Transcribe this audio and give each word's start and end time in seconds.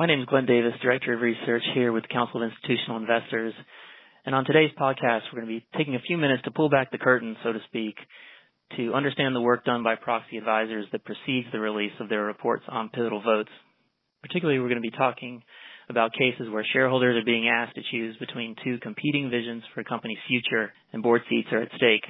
My 0.00 0.06
name 0.06 0.20
is 0.20 0.26
Glenn 0.32 0.46
Davis, 0.46 0.72
Director 0.80 1.12
of 1.12 1.20
Research 1.20 1.62
here 1.74 1.92
with 1.92 2.08
Council 2.08 2.42
of 2.42 2.48
Institutional 2.48 2.96
Investors. 2.96 3.52
And 4.24 4.34
on 4.34 4.46
today's 4.46 4.70
podcast, 4.80 5.28
we're 5.28 5.42
going 5.44 5.52
to 5.52 5.60
be 5.60 5.66
taking 5.76 5.94
a 5.94 6.00
few 6.00 6.16
minutes 6.16 6.42
to 6.44 6.50
pull 6.50 6.70
back 6.70 6.90
the 6.90 6.96
curtain, 6.96 7.36
so 7.44 7.52
to 7.52 7.58
speak, 7.68 7.96
to 8.78 8.94
understand 8.94 9.36
the 9.36 9.42
work 9.42 9.66
done 9.66 9.82
by 9.82 9.96
proxy 9.96 10.38
advisors 10.38 10.86
that 10.92 11.04
precedes 11.04 11.48
the 11.52 11.60
release 11.60 11.92
of 12.00 12.08
their 12.08 12.24
reports 12.24 12.64
on 12.66 12.88
pivotal 12.88 13.20
votes. 13.20 13.50
Particularly, 14.22 14.58
we're 14.58 14.72
going 14.72 14.82
to 14.82 14.90
be 14.90 14.96
talking 14.96 15.42
about 15.90 16.14
cases 16.14 16.48
where 16.50 16.64
shareholders 16.72 17.20
are 17.20 17.26
being 17.26 17.50
asked 17.50 17.74
to 17.74 17.82
choose 17.90 18.16
between 18.16 18.56
two 18.64 18.78
competing 18.78 19.28
visions 19.28 19.64
for 19.74 19.82
a 19.82 19.84
company's 19.84 20.24
future 20.26 20.72
and 20.94 21.02
board 21.02 21.20
seats 21.28 21.48
are 21.52 21.60
at 21.60 21.76
stake. 21.76 22.08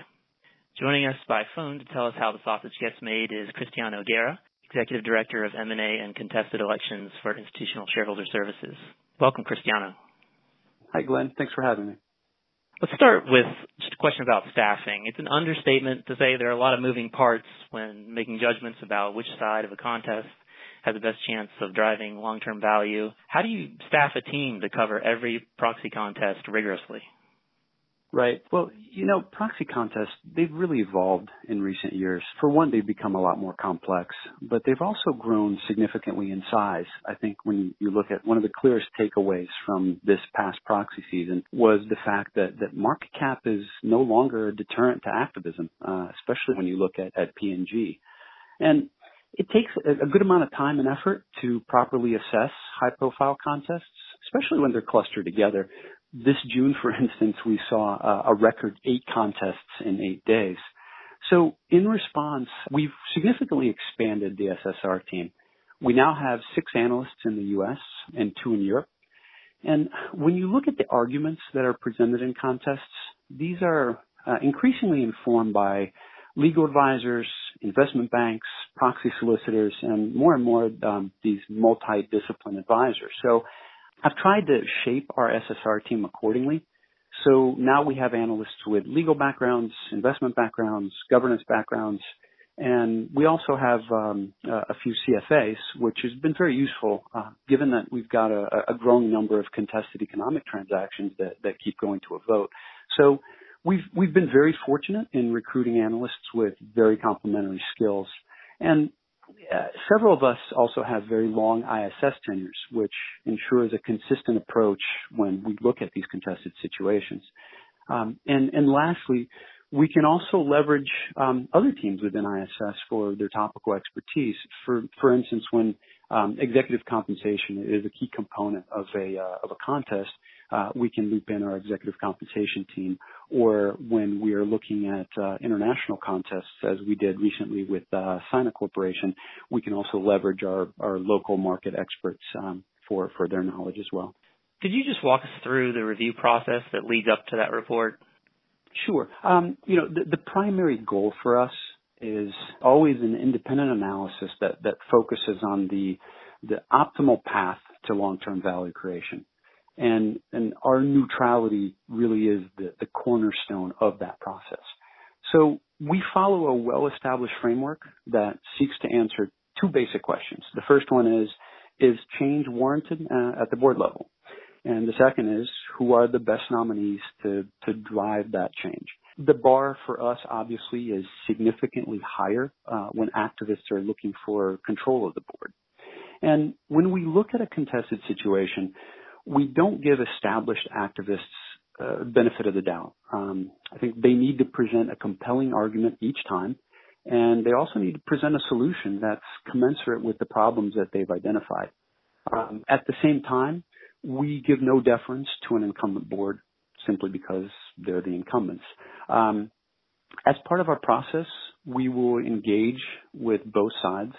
Joining 0.78 1.06
us 1.06 1.16
by 1.26 1.42
phone 1.56 1.80
to 1.80 1.84
tell 1.86 2.06
us 2.06 2.14
how 2.16 2.30
the 2.30 2.38
sausage 2.44 2.78
gets 2.80 3.02
made 3.02 3.32
is 3.32 3.50
Cristiano 3.56 4.04
Guerra, 4.06 4.38
Executive 4.70 5.04
Director 5.04 5.44
of 5.44 5.52
M&A 5.58 5.98
and 6.02 6.14
Contested 6.14 6.60
Elections 6.60 7.10
for 7.22 7.36
Institutional 7.36 7.86
Shareholder 7.92 8.24
Services. 8.30 8.76
Welcome, 9.20 9.42
Cristiano. 9.44 9.94
Hi, 10.92 11.02
Glenn. 11.02 11.32
Thanks 11.36 11.52
for 11.54 11.62
having 11.62 11.88
me. 11.88 11.94
Let's 12.80 12.94
start 12.94 13.24
with 13.26 13.46
just 13.80 13.92
a 13.92 13.96
question 13.96 14.22
about 14.22 14.44
staffing. 14.52 15.04
It's 15.06 15.18
an 15.18 15.28
understatement 15.28 16.06
to 16.06 16.14
say 16.14 16.36
there 16.38 16.48
are 16.48 16.56
a 16.56 16.58
lot 16.58 16.74
of 16.74 16.80
moving 16.80 17.10
parts 17.10 17.44
when 17.70 18.14
making 18.14 18.40
judgments 18.40 18.78
about 18.82 19.14
which 19.14 19.26
side 19.38 19.64
of 19.64 19.72
a 19.72 19.76
contest 19.76 20.28
has 20.82 20.94
the 20.94 21.00
best 21.00 21.18
chance 21.28 21.50
of 21.60 21.74
driving 21.74 22.16
long-term 22.16 22.60
value. 22.60 23.10
How 23.28 23.42
do 23.42 23.48
you 23.48 23.70
staff 23.88 24.12
a 24.16 24.22
team 24.22 24.60
to 24.62 24.70
cover 24.70 24.98
every 24.98 25.46
proxy 25.58 25.90
contest 25.90 26.48
rigorously? 26.48 27.02
Right. 28.12 28.42
Well, 28.50 28.70
you 28.90 29.06
know, 29.06 29.20
proxy 29.20 29.64
contests, 29.64 30.10
they've 30.36 30.50
really 30.52 30.78
evolved 30.80 31.28
in 31.48 31.62
recent 31.62 31.92
years. 31.92 32.24
For 32.40 32.48
one, 32.48 32.72
they've 32.72 32.86
become 32.86 33.14
a 33.14 33.20
lot 33.20 33.38
more 33.38 33.54
complex, 33.54 34.16
but 34.42 34.62
they've 34.66 34.80
also 34.80 35.12
grown 35.16 35.58
significantly 35.68 36.32
in 36.32 36.42
size. 36.50 36.86
I 37.06 37.14
think 37.14 37.36
when 37.44 37.72
you 37.78 37.92
look 37.92 38.06
at 38.10 38.26
one 38.26 38.36
of 38.36 38.42
the 38.42 38.50
clearest 38.54 38.88
takeaways 38.98 39.46
from 39.64 40.00
this 40.04 40.18
past 40.34 40.58
proxy 40.64 41.04
season 41.08 41.44
was 41.52 41.80
the 41.88 41.96
fact 42.04 42.34
that, 42.34 42.58
that 42.58 42.76
market 42.76 43.10
cap 43.16 43.42
is 43.44 43.62
no 43.84 44.00
longer 44.00 44.48
a 44.48 44.56
deterrent 44.56 45.04
to 45.04 45.10
activism, 45.14 45.70
uh, 45.86 46.08
especially 46.18 46.56
when 46.56 46.66
you 46.66 46.78
look 46.78 46.98
at, 46.98 47.16
at 47.16 47.36
P&G. 47.36 48.00
And 48.58 48.88
it 49.34 49.46
takes 49.50 49.70
a, 49.86 50.04
a 50.04 50.08
good 50.08 50.22
amount 50.22 50.42
of 50.42 50.50
time 50.50 50.80
and 50.80 50.88
effort 50.88 51.24
to 51.42 51.60
properly 51.68 52.14
assess 52.14 52.50
high 52.80 52.90
profile 52.98 53.36
contests, 53.42 53.84
especially 54.26 54.58
when 54.58 54.72
they're 54.72 54.82
clustered 54.82 55.24
together 55.24 55.68
this 56.12 56.36
June, 56.52 56.74
for 56.82 56.90
instance, 56.94 57.36
we 57.46 57.60
saw 57.68 58.24
a, 58.26 58.34
record 58.34 58.78
eight 58.84 59.04
contests 59.12 59.56
in 59.84 60.00
eight 60.00 60.24
days. 60.24 60.56
So 61.30 61.56
in 61.70 61.86
response, 61.86 62.48
we've 62.70 62.90
significantly 63.14 63.70
expanded 63.70 64.36
the 64.36 64.56
SSR 64.64 65.06
team. 65.06 65.30
We 65.80 65.92
now 65.94 66.16
have 66.20 66.40
six 66.54 66.72
analysts 66.74 67.24
in 67.24 67.36
the 67.36 67.42
U.S. 67.42 67.78
and 68.14 68.32
two 68.42 68.54
in 68.54 68.62
Europe. 68.62 68.88
And 69.62 69.90
when 70.14 70.34
you 70.34 70.50
look 70.50 70.68
at 70.68 70.76
the 70.76 70.84
arguments 70.90 71.42
that 71.54 71.64
are 71.64 71.74
presented 71.74 72.22
in 72.22 72.34
contests, 72.38 72.80
these 73.30 73.58
are 73.62 74.00
uh, 74.26 74.36
increasingly 74.42 75.02
informed 75.02 75.52
by 75.52 75.92
legal 76.36 76.64
advisors, 76.64 77.26
investment 77.60 78.10
banks, 78.10 78.46
proxy 78.76 79.12
solicitors, 79.20 79.74
and 79.82 80.14
more 80.14 80.34
and 80.34 80.44
more 80.44 80.70
um, 80.82 81.12
these 81.22 81.40
multidiscipline 81.50 82.58
advisors. 82.58 83.12
So 83.22 83.44
I've 84.02 84.16
tried 84.16 84.46
to 84.46 84.60
shape 84.84 85.10
our 85.16 85.30
SSR 85.30 85.84
team 85.86 86.04
accordingly. 86.04 86.62
So 87.24 87.54
now 87.58 87.82
we 87.82 87.96
have 87.96 88.14
analysts 88.14 88.66
with 88.66 88.84
legal 88.86 89.14
backgrounds, 89.14 89.74
investment 89.92 90.34
backgrounds, 90.36 90.92
governance 91.10 91.42
backgrounds, 91.48 92.00
and 92.56 93.08
we 93.14 93.24
also 93.24 93.56
have 93.58 93.80
um, 93.90 94.34
a 94.44 94.74
few 94.82 94.92
CFAs, 95.08 95.56
which 95.78 95.98
has 96.02 96.12
been 96.20 96.34
very 96.36 96.54
useful 96.54 97.04
uh, 97.14 97.30
given 97.48 97.70
that 97.70 97.86
we've 97.90 98.08
got 98.08 98.30
a, 98.30 98.64
a, 98.68 98.74
growing 98.74 99.10
number 99.10 99.40
of 99.40 99.46
contested 99.54 100.02
economic 100.02 100.44
transactions 100.46 101.12
that, 101.18 101.36
that 101.42 101.54
keep 101.64 101.78
going 101.80 102.00
to 102.08 102.16
a 102.16 102.18
vote. 102.28 102.50
So 102.98 103.20
we've 103.64 103.84
we've 103.96 104.12
been 104.12 104.28
very 104.30 104.54
fortunate 104.66 105.08
in 105.14 105.32
recruiting 105.32 105.78
analysts 105.80 106.34
with 106.34 106.52
very 106.74 106.98
complementary 106.98 107.62
skills. 107.74 108.08
And 108.60 108.90
uh, 109.52 109.66
several 109.92 110.14
of 110.14 110.22
us 110.22 110.38
also 110.56 110.82
have 110.82 111.04
very 111.04 111.28
long 111.28 111.62
ISS 111.62 112.14
tenures, 112.26 112.56
which 112.72 112.92
ensures 113.26 113.72
a 113.72 113.78
consistent 113.78 114.36
approach 114.36 114.82
when 115.14 115.42
we 115.44 115.56
look 115.60 115.82
at 115.82 115.90
these 115.94 116.04
contested 116.10 116.52
situations. 116.62 117.22
Um, 117.88 118.18
and, 118.26 118.50
and 118.54 118.68
lastly, 118.68 119.28
we 119.72 119.88
can 119.88 120.04
also 120.04 120.38
leverage 120.38 120.90
um, 121.16 121.48
other 121.52 121.72
teams 121.72 122.02
within 122.02 122.24
ISS 122.24 122.76
for 122.88 123.14
their 123.14 123.28
topical 123.28 123.74
expertise. 123.74 124.34
For 124.66 124.82
for 125.00 125.14
instance, 125.14 125.44
when 125.52 125.74
um, 126.10 126.36
executive 126.40 126.84
compensation 126.86 127.64
is 127.68 127.86
a 127.86 127.90
key 127.90 128.10
component 128.12 128.64
of 128.74 128.86
a 128.96 129.18
uh, 129.18 129.38
of 129.44 129.50
a 129.52 129.56
contest, 129.64 130.10
we 130.74 130.90
can 130.90 131.10
loop 131.10 131.24
in 131.28 131.42
our 131.42 131.56
executive 131.56 131.94
compensation 132.00 132.66
team. 132.74 132.98
Or 133.30 133.76
when 133.88 134.20
we 134.20 134.34
are 134.34 134.44
looking 134.44 134.86
at 134.88 135.22
uh, 135.22 135.36
international 135.40 135.98
contests, 136.04 136.50
as 136.64 136.78
we 136.86 136.94
did 136.94 137.20
recently 137.20 137.64
with 137.64 137.84
uh, 137.92 138.18
Sina 138.32 138.50
Corporation, 138.50 139.14
we 139.50 139.62
can 139.62 139.72
also 139.72 139.98
leverage 139.98 140.42
our 140.42 140.68
our 140.80 140.98
local 140.98 141.36
market 141.36 141.74
experts 141.78 142.22
um, 142.38 142.64
for 142.88 143.10
for 143.16 143.28
their 143.28 143.42
knowledge 143.42 143.78
as 143.78 143.86
well. 143.92 144.14
Could 144.62 144.72
you 144.72 144.84
just 144.84 145.02
walk 145.02 145.22
us 145.22 145.42
through 145.42 145.72
the 145.72 145.84
review 145.84 146.12
process 146.12 146.62
that 146.72 146.84
leads 146.84 147.08
up 147.10 147.24
to 147.28 147.36
that 147.36 147.50
report? 147.50 147.98
Sure. 148.86 149.08
Um, 149.24 149.56
you 149.66 149.76
know, 149.76 149.88
the, 149.88 150.08
the 150.08 150.16
primary 150.16 150.78
goal 150.78 151.12
for 151.22 151.40
us 151.40 151.52
is 152.00 152.30
always 152.62 152.96
an 153.00 153.14
independent 153.16 153.70
analysis 153.70 154.30
that, 154.40 154.62
that 154.62 154.74
focuses 154.90 155.42
on 155.42 155.68
the 155.68 155.98
the 156.42 156.62
optimal 156.72 157.22
path 157.22 157.58
to 157.84 157.92
long-term 157.92 158.40
value 158.40 158.72
creation. 158.72 159.26
And 159.80 160.20
and 160.32 160.54
our 160.62 160.80
neutrality 160.80 161.74
really 161.88 162.24
is 162.26 162.42
the, 162.56 162.74
the 162.78 162.86
cornerstone 162.86 163.72
of 163.80 163.98
that 164.00 164.20
process. 164.20 164.62
So 165.32 165.60
we 165.80 166.02
follow 166.12 166.48
a 166.48 166.54
well-established 166.54 167.34
framework 167.40 167.80
that 168.08 168.38
seeks 168.58 168.74
to 168.82 168.94
answer 168.94 169.30
two 169.60 169.68
basic 169.68 170.02
questions. 170.02 170.42
The 170.54 170.62
first 170.68 170.90
one 170.90 171.06
is 171.22 171.28
is 171.80 171.96
change 172.18 172.46
warranted 172.46 173.06
uh, 173.10 173.42
at 173.42 173.50
the 173.50 173.56
board 173.56 173.78
level? 173.78 174.10
And 174.64 174.86
the 174.86 174.92
second 174.98 175.40
is 175.40 175.48
who 175.78 175.94
are 175.94 176.06
the 176.06 176.18
best 176.18 176.42
nominees 176.50 177.00
to, 177.22 177.46
to 177.64 177.72
drive 177.72 178.32
that 178.32 178.50
change. 178.62 178.86
The 179.16 179.34
bar 179.34 179.76
for 179.86 180.02
us 180.02 180.18
obviously 180.28 180.84
is 180.84 181.04
significantly 181.26 182.00
higher 182.06 182.52
uh, 182.70 182.88
when 182.92 183.08
activists 183.16 183.70
are 183.72 183.80
looking 183.80 184.12
for 184.26 184.58
control 184.64 185.06
of 185.06 185.14
the 185.14 185.22
board. 185.22 185.52
And 186.22 186.54
when 186.68 186.90
we 186.90 187.06
look 187.06 187.28
at 187.34 187.40
a 187.40 187.46
contested 187.46 188.00
situation, 188.06 188.74
we 189.26 189.46
don't 189.46 189.82
give 189.82 189.98
established 190.16 190.68
activists 190.76 191.18
uh, 191.82 192.04
benefit 192.04 192.46
of 192.46 192.54
the 192.54 192.62
doubt. 192.62 192.94
Um, 193.12 193.52
I 193.72 193.78
think 193.78 194.00
they 194.00 194.12
need 194.12 194.38
to 194.38 194.44
present 194.44 194.92
a 194.92 194.96
compelling 194.96 195.54
argument 195.54 195.96
each 196.00 196.18
time, 196.28 196.56
and 197.06 197.44
they 197.44 197.52
also 197.52 197.78
need 197.78 197.94
to 197.94 198.00
present 198.06 198.34
a 198.34 198.40
solution 198.48 199.00
that's 199.00 199.20
commensurate 199.50 200.02
with 200.02 200.18
the 200.18 200.26
problems 200.26 200.74
that 200.74 200.88
they've 200.92 201.10
identified. 201.10 201.70
Um, 202.30 202.64
at 202.68 202.84
the 202.86 202.94
same 203.02 203.22
time, 203.22 203.64
we 204.02 204.42
give 204.46 204.60
no 204.60 204.80
deference 204.80 205.28
to 205.48 205.56
an 205.56 205.62
incumbent 205.62 206.08
board 206.08 206.40
simply 206.86 207.10
because 207.10 207.48
they're 207.78 208.02
the 208.02 208.14
incumbents. 208.14 208.64
Um, 209.08 209.50
as 210.26 210.34
part 210.46 210.60
of 210.60 210.68
our 210.68 210.78
process, 210.78 211.26
we 211.64 211.88
will 211.88 212.18
engage 212.18 212.80
with 213.14 213.40
both 213.44 213.72
sides 213.82 214.14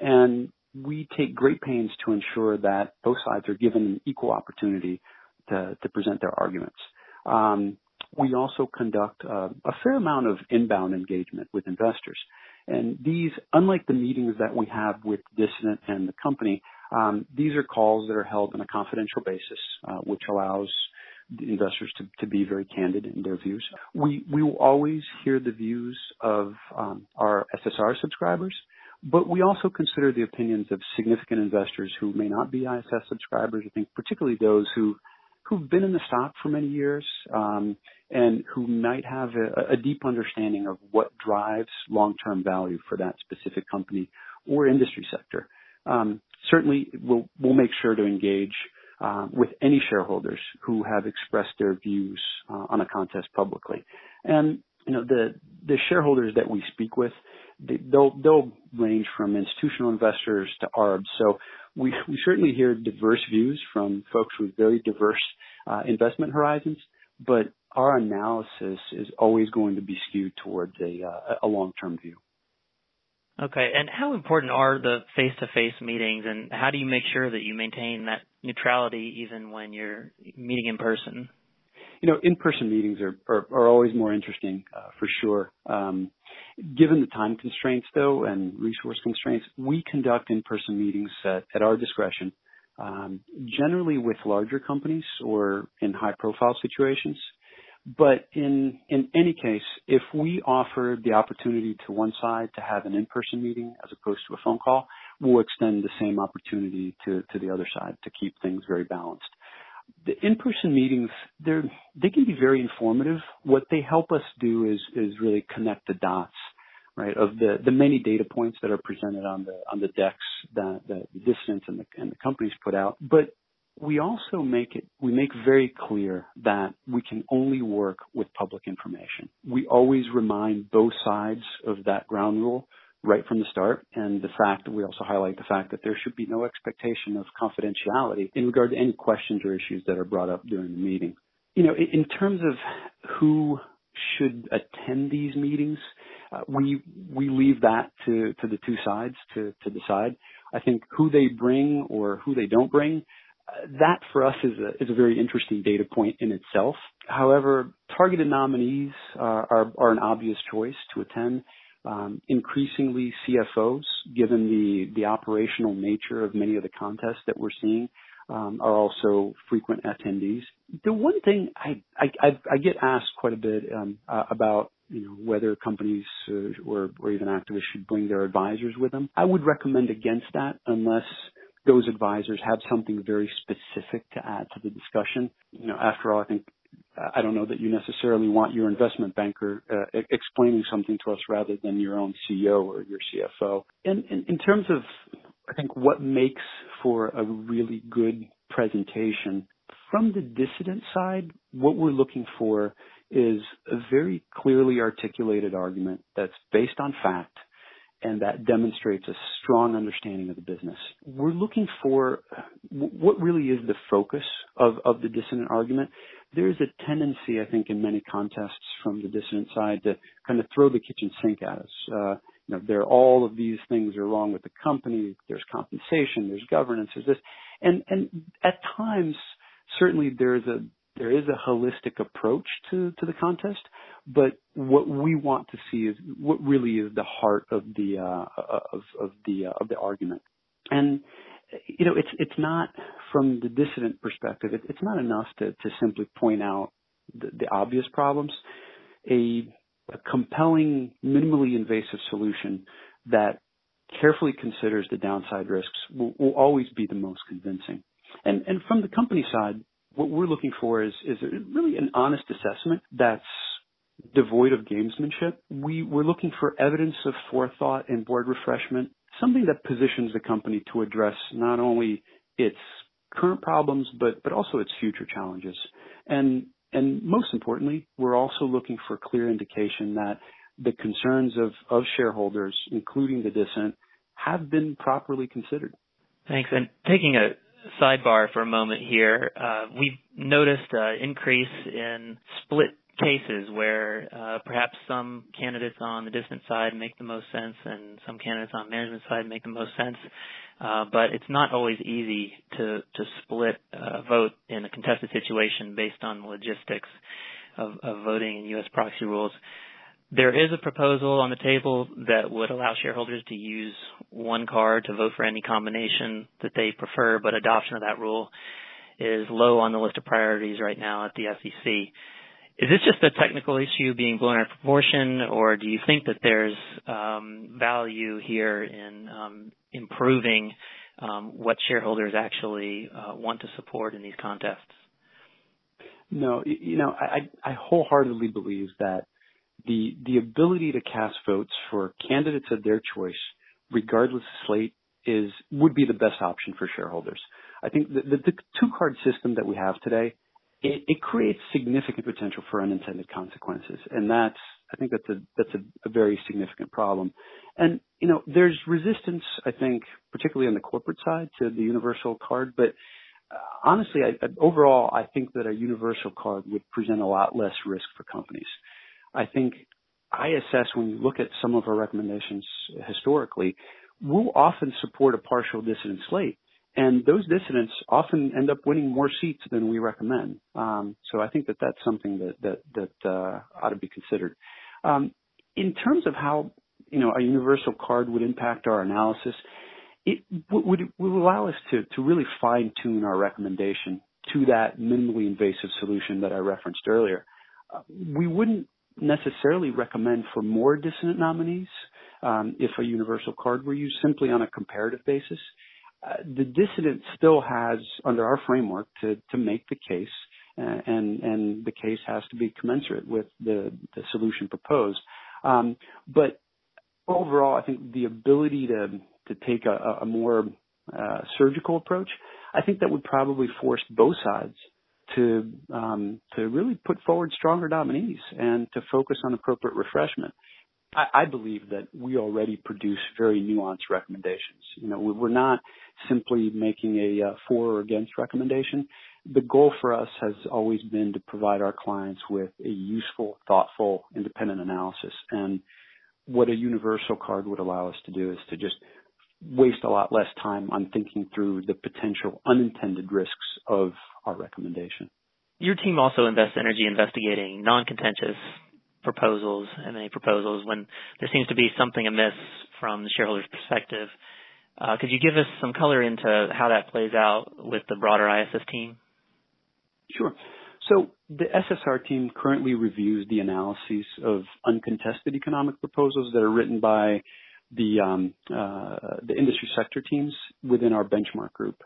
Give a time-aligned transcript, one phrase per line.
[0.00, 0.50] and
[0.82, 5.00] we take great pains to ensure that both sides are given an equal opportunity
[5.48, 6.76] to, to present their arguments.
[7.24, 7.76] Um,
[8.16, 12.18] we also conduct uh, a fair amount of inbound engagement with investors.
[12.68, 17.54] And these, unlike the meetings that we have with Dissident and the company, um, these
[17.54, 20.68] are calls that are held on a confidential basis, uh, which allows
[21.40, 23.64] investors to, to be very candid in their views.
[23.94, 28.54] We we will always hear the views of um, our SSR subscribers,
[29.02, 33.64] but we also consider the opinions of significant investors who may not be ISS subscribers.
[33.66, 34.96] I think particularly those who
[35.48, 37.76] who've been in the stock for many years um,
[38.10, 43.14] and who might have a, a deep understanding of what drives long-term value for that
[43.20, 44.08] specific company
[44.48, 45.48] or industry sector.
[45.84, 46.20] Um,
[46.50, 48.54] certainly, we'll, we'll make sure to engage
[49.00, 53.84] uh, with any shareholders who have expressed their views uh, on a contest publicly.
[54.24, 55.34] And you know, the
[55.66, 57.12] the shareholders that we speak with,
[57.60, 61.04] they, they'll they'll range from institutional investors to ARBs.
[61.18, 61.38] So
[61.74, 65.22] we we certainly hear diverse views from folks with very diverse
[65.66, 66.78] uh, investment horizons,
[67.24, 71.98] but our analysis is always going to be skewed towards a uh, a long term
[71.98, 72.16] view.
[73.42, 77.42] Okay, and how important are the face-to-face meetings, and how do you make sure that
[77.42, 81.28] you maintain that neutrality even when you're meeting in person?
[82.00, 85.50] You know, in-person meetings are are, are always more interesting uh, for sure.
[85.66, 86.10] Um,
[86.76, 91.76] given the time constraints, though, and resource constraints, we conduct in-person meetings at, at our
[91.76, 92.32] discretion,
[92.78, 93.20] um,
[93.58, 97.16] generally with larger companies or in high-profile situations.
[97.96, 102.84] But in in any case, if we offer the opportunity to one side to have
[102.84, 104.88] an in-person meeting as opposed to a phone call,
[105.20, 109.30] we'll extend the same opportunity to to the other side to keep things very balanced.
[110.04, 111.10] The in-person meetings,
[111.40, 111.64] they're
[112.00, 113.18] they can be very informative.
[113.42, 116.34] What they help us do is is really connect the dots,
[116.96, 120.16] right, of the the many data points that are presented on the on the decks
[120.54, 122.96] that the, dissidents and the and the companies put out.
[123.00, 123.34] But
[123.80, 128.62] we also make it we make very clear that we can only work with public
[128.66, 129.28] information.
[129.46, 132.68] We always remind both sides of that ground rule
[133.06, 135.98] right from the start and the fact that we also highlight the fact that there
[136.02, 140.04] should be no expectation of confidentiality in regard to any questions or issues that are
[140.04, 141.14] brought up during the meeting.
[141.54, 142.54] You know, in terms of
[143.18, 143.58] who
[144.18, 145.78] should attend these meetings,
[146.30, 150.16] uh, we we leave that to to the two sides to to decide.
[150.52, 153.04] I think who they bring or who they don't bring
[153.78, 156.76] that for us is a, is a very interesting data point in itself.
[157.06, 161.44] However, targeted nominees are, are, are an obvious choice to attend.
[161.86, 163.84] Um, increasingly, CFOs,
[164.14, 167.88] given the, the operational nature of many of the contests that we're seeing,
[168.28, 170.42] um, are also frequent attendees.
[170.84, 175.02] The one thing I, I, I get asked quite a bit um, uh, about you
[175.02, 179.08] know, whether companies uh, or, or even activists should bring their advisors with them.
[179.16, 181.04] I would recommend against that unless
[181.66, 185.30] those advisors have something very specific to add to the discussion.
[185.52, 186.46] You know, after all, I think
[187.14, 191.18] I don't know that you necessarily want your investment banker uh, explaining something to us
[191.28, 193.64] rather than your own CEO or your CFO.
[193.84, 194.82] And, and in terms of,
[195.48, 196.42] I think what makes
[196.82, 199.46] for a really good presentation
[199.90, 202.74] from the dissident side, what we're looking for
[203.10, 203.40] is
[203.70, 207.36] a very clearly articulated argument that's based on fact
[208.02, 210.76] and that demonstrates a strong understanding of the business.
[211.04, 212.20] We're looking for
[212.70, 214.24] what really is the focus
[214.56, 215.90] of, of the dissident argument.
[216.34, 218.52] There is a tendency, I think, in many contests
[218.82, 219.96] from the dissident side to
[220.26, 221.70] kind of throw the kitchen sink at us.
[221.92, 222.14] Uh,
[222.48, 225.16] you know, there are all of these things are wrong with the company.
[225.28, 227.16] There's compensation, there's governance, there's this,
[227.62, 228.08] and and
[228.44, 229.16] at times
[229.78, 230.64] certainly there is a
[230.96, 233.60] there is a holistic approach to, to the contest,
[234.06, 238.42] but what we want to see is what really is the heart of the uh,
[238.72, 240.22] of, of the uh, of the argument.
[240.70, 241.00] And
[241.66, 242.70] you know, it's it's not
[243.12, 244.54] from the dissident perspective.
[244.54, 246.72] It, it's not enough to to simply point out
[247.14, 248.32] the, the obvious problems.
[249.08, 249.48] A,
[249.92, 252.64] a compelling, minimally invasive solution
[253.06, 253.38] that
[254.00, 257.82] carefully considers the downside risks will, will always be the most convincing.
[258.24, 259.56] And and from the company side,
[259.94, 261.18] what we're looking for is is
[261.52, 263.22] really an honest assessment that's
[264.14, 265.34] devoid of gamesmanship.
[265.50, 268.90] We we're looking for evidence of forethought and board refreshment,
[269.20, 272.02] something that positions the company to address not only
[272.38, 272.56] its
[273.14, 275.56] current problems but but also its future challenges.
[276.06, 280.18] And and most importantly, we're also looking for clear indication that
[280.58, 283.74] the concerns of, of shareholders, including the dissent,
[284.14, 285.74] have been properly considered.
[286.28, 286.50] Thanks.
[286.52, 287.30] And taking a
[287.80, 289.30] sidebar for a moment here.
[289.36, 296.10] Uh, we've noticed an increase in split cases where uh, perhaps some candidates on the
[296.10, 299.70] dissident side make the most sense and some candidates on management side make the most
[299.76, 299.96] sense.
[300.60, 305.74] Uh, but it's not always easy to to split a vote in a contested situation
[305.76, 306.88] based on the logistics
[307.58, 308.64] of, of voting in U.S.
[308.72, 309.32] proxy rules.
[310.12, 313.74] There is a proposal on the table that would allow shareholders to use
[314.10, 318.28] one card to vote for any combination that they prefer, but adoption of that rule
[318.98, 321.92] is low on the list of priorities right now at the SEC.
[322.58, 326.06] Is this just a technical issue being blown out of proportion, or do you think
[326.06, 330.52] that there's um, value here in um, improving
[330.98, 334.72] um, what shareholders actually uh, want to support in these contests?
[336.10, 336.94] No, you know,
[337.44, 339.06] I, wholeheartedly believe that
[339.66, 343.14] the the ability to cast votes for candidates of their choice,
[343.72, 347.20] regardless of slate, is would be the best option for shareholders.
[347.62, 350.14] I think the, the, the two card system that we have today,
[350.62, 354.38] it, it, creates significant potential for unintended consequences, and that's
[354.72, 357.12] I think that's a that's a, a very significant problem.
[357.56, 359.82] And you know, there's resistance, I think,
[360.12, 362.74] particularly on the corporate side to the universal card, but
[363.30, 367.54] uh, honestly, I, overall, I think that a universal card would present a lot less
[367.66, 368.46] risk for companies.
[369.14, 369.54] I think
[370.12, 372.46] ISS, when you look at some of our recommendations
[372.86, 373.56] historically,
[374.00, 376.38] will often support a partial dissident slate.
[376.76, 380.40] And those dissidents often end up winning more seats than we recommend.
[380.54, 384.36] Um, so I think that that's something that that that uh, ought to be considered.
[384.84, 385.12] Um,
[385.56, 386.52] in terms of how
[386.90, 389.34] you know a universal card would impact our analysis,
[390.04, 390.18] it
[390.50, 394.02] would, would allow us to to really fine tune our recommendation
[394.34, 397.24] to that minimally invasive solution that I referenced earlier.
[397.74, 397.80] Uh,
[398.14, 398.68] we wouldn't
[399.00, 401.68] necessarily recommend for more dissident nominees
[402.22, 405.38] um, if a universal card were used simply on a comparative basis.
[406.24, 410.08] The dissident still has, under our framework, to, to make the case,
[410.58, 414.98] uh, and and the case has to be commensurate with the, the solution proposed.
[415.44, 416.40] Um, but
[417.08, 418.88] overall, I think the ability to
[419.28, 420.44] to take a, a more
[420.96, 422.08] uh, surgical approach,
[422.54, 424.54] I think that would probably force both sides
[425.14, 430.34] to um, to really put forward stronger nominees and to focus on appropriate refreshment.
[430.96, 434.62] I, I believe that we already produce very nuanced recommendations.
[434.76, 435.60] You know, we're not
[436.08, 438.88] simply making a uh, for or against recommendation.
[439.32, 444.04] The goal for us has always been to provide our clients with a useful, thoughtful,
[444.14, 445.12] independent analysis.
[445.30, 445.60] And
[446.26, 448.76] what a universal card would allow us to do is to just
[449.42, 453.34] waste a lot less time on thinking through the potential unintended risks
[453.66, 453.92] of
[454.24, 455.10] our recommendation.
[455.58, 458.36] Your team also invests energy investigating non-contentious
[459.06, 460.86] proposals, M&A proposals, when
[461.20, 462.34] there seems to be something amiss
[462.80, 464.08] from the shareholder's perspective.
[464.76, 468.28] Uh, could you give us some color into how that plays out with the broader
[468.28, 468.96] ISS team?
[470.10, 470.34] Sure.
[470.88, 476.80] So the SSR team currently reviews the analyses of uncontested economic proposals that are written
[476.80, 477.22] by
[477.74, 481.76] the um, uh, the industry sector teams within our benchmark group.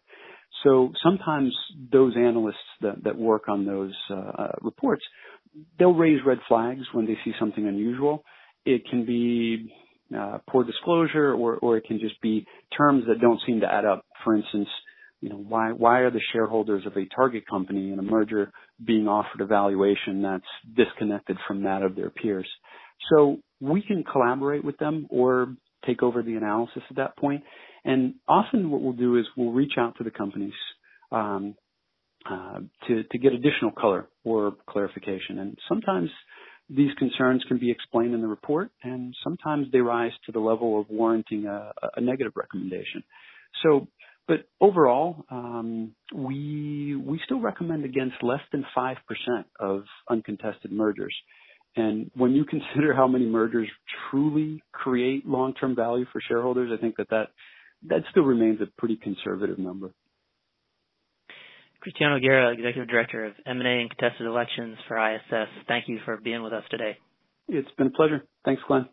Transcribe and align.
So 0.65 0.93
sometimes 1.03 1.55
those 1.91 2.15
analysts 2.17 2.57
that, 2.83 3.17
work 3.17 3.49
on 3.49 3.65
those 3.65 3.95
uh, 4.11 4.49
reports, 4.61 5.03
they'll 5.79 5.95
raise 5.95 6.21
red 6.25 6.39
flags 6.49 6.83
when 6.93 7.07
they 7.07 7.19
see 7.25 7.33
something 7.39 7.67
unusual. 7.67 8.25
It 8.65 8.83
can 8.89 9.05
be 9.05 9.73
uh, 10.17 10.39
poor 10.49 10.65
disclosure, 10.65 11.33
or 11.35 11.57
or 11.57 11.77
it 11.77 11.85
can 11.85 11.99
just 11.99 12.21
be 12.21 12.47
terms 12.77 13.05
that 13.09 13.21
don't 13.21 13.41
seem 13.47 13.61
to 13.61 13.73
add 13.73 13.85
up. 13.85 14.05
For 14.25 14.37
instance, 14.37 14.69
you 15.21 15.29
know 15.29 15.37
why 15.37 15.73
why 15.73 16.01
are 16.01 16.11
the 16.11 16.21
shareholders 16.33 16.85
of 16.87 16.97
a 16.97 17.07
target 17.15 17.45
company 17.49 17.93
in 17.93 17.99
a 17.99 18.03
merger 18.03 18.51
being 18.85 19.09
offered 19.09 19.41
a 19.41 19.47
valuation 19.47 20.23
that's 20.23 20.45
disconnected 20.77 21.37
from 21.47 21.65
that 21.65 21.83
of 21.83 21.97
their 21.97 22.11
peers? 22.11 22.49
So 23.11 23.39
we 23.61 23.83
can 23.83 24.05
collaborate 24.05 24.65
with 24.65 24.79
them 24.79 25.07
or 25.11 25.55
take 25.87 26.03
over 26.03 26.23
the 26.23 26.35
analysis 26.35 26.83
at 26.91 26.97
that 26.97 27.17
point. 27.17 27.43
And 27.85 28.15
often 28.29 28.71
what 28.71 28.83
we'll 28.83 28.93
do 28.93 29.17
is 29.17 29.25
we'll 29.37 29.53
reach 29.53 29.73
out 29.79 29.97
to 29.99 30.05
the 30.05 30.11
companies 30.11 30.53
um, 31.11 31.55
uh, 32.29 32.61
to, 32.87 33.03
to 33.05 33.19
get 33.19 33.33
additional 33.33 33.71
color 33.71 34.09
or 34.25 34.55
clarification. 34.69 35.39
And 35.39 35.59
sometimes 35.69 36.11
these 36.69 36.93
concerns 36.99 37.45
can 37.49 37.59
be 37.59 37.71
explained 37.71 38.15
in 38.15 38.21
the 38.21 38.29
report, 38.29 38.71
and 38.83 39.15
sometimes 39.25 39.67
they 39.73 39.81
rise 39.81 40.13
to 40.27 40.33
the 40.33 40.39
level 40.39 40.81
of 40.81 40.89
warranting 40.89 41.47
a, 41.47 41.73
a 41.97 42.01
negative 42.01 42.33
recommendation. 42.37 43.03
So, 43.63 43.89
but 44.29 44.47
overall, 44.61 45.25
um, 45.31 45.93
we 46.15 46.95
we 46.95 47.21
still 47.25 47.41
recommend 47.41 47.85
against 47.85 48.23
less 48.23 48.41
than 48.53 48.65
five 48.75 48.99
percent 49.09 49.47
of 49.59 49.83
uncontested 50.09 50.71
mergers. 50.71 51.15
And 51.77 52.11
when 52.15 52.33
you 52.33 52.45
consider 52.49 52.95
how 52.95 53.09
many 53.09 53.27
mergers 53.27 53.69
truly 54.11 54.63
create 54.73 55.27
long-term 55.27 55.75
value 55.75 56.05
for 56.13 56.21
shareholders, 56.21 56.71
I 56.77 56.81
think 56.81 56.97
that 56.97 57.11
that, 57.11 57.29
that 57.89 58.03
still 58.11 58.25
remains 58.25 58.61
a 58.61 58.67
pretty 58.79 58.97
conservative 58.97 59.59
number. 59.59 59.93
Cristiano 61.81 62.19
Guerra, 62.21 62.53
Executive 62.53 62.89
Director 62.89 63.25
of 63.27 63.33
M&A 63.47 63.81
and 63.81 63.91
Contested 63.91 64.27
Elections 64.27 64.77
for 64.87 64.99
ISS. 64.99 65.49
Thank 65.67 65.89
you 65.89 65.99
for 66.05 66.19
being 66.19 66.43
with 66.43 66.53
us 66.53 66.65
today. 66.71 66.97
It's 67.49 67.71
been 67.79 67.89
a 67.89 67.91
pleasure. 67.91 68.25
Thanks, 68.45 68.63
Glenn. 68.69 68.89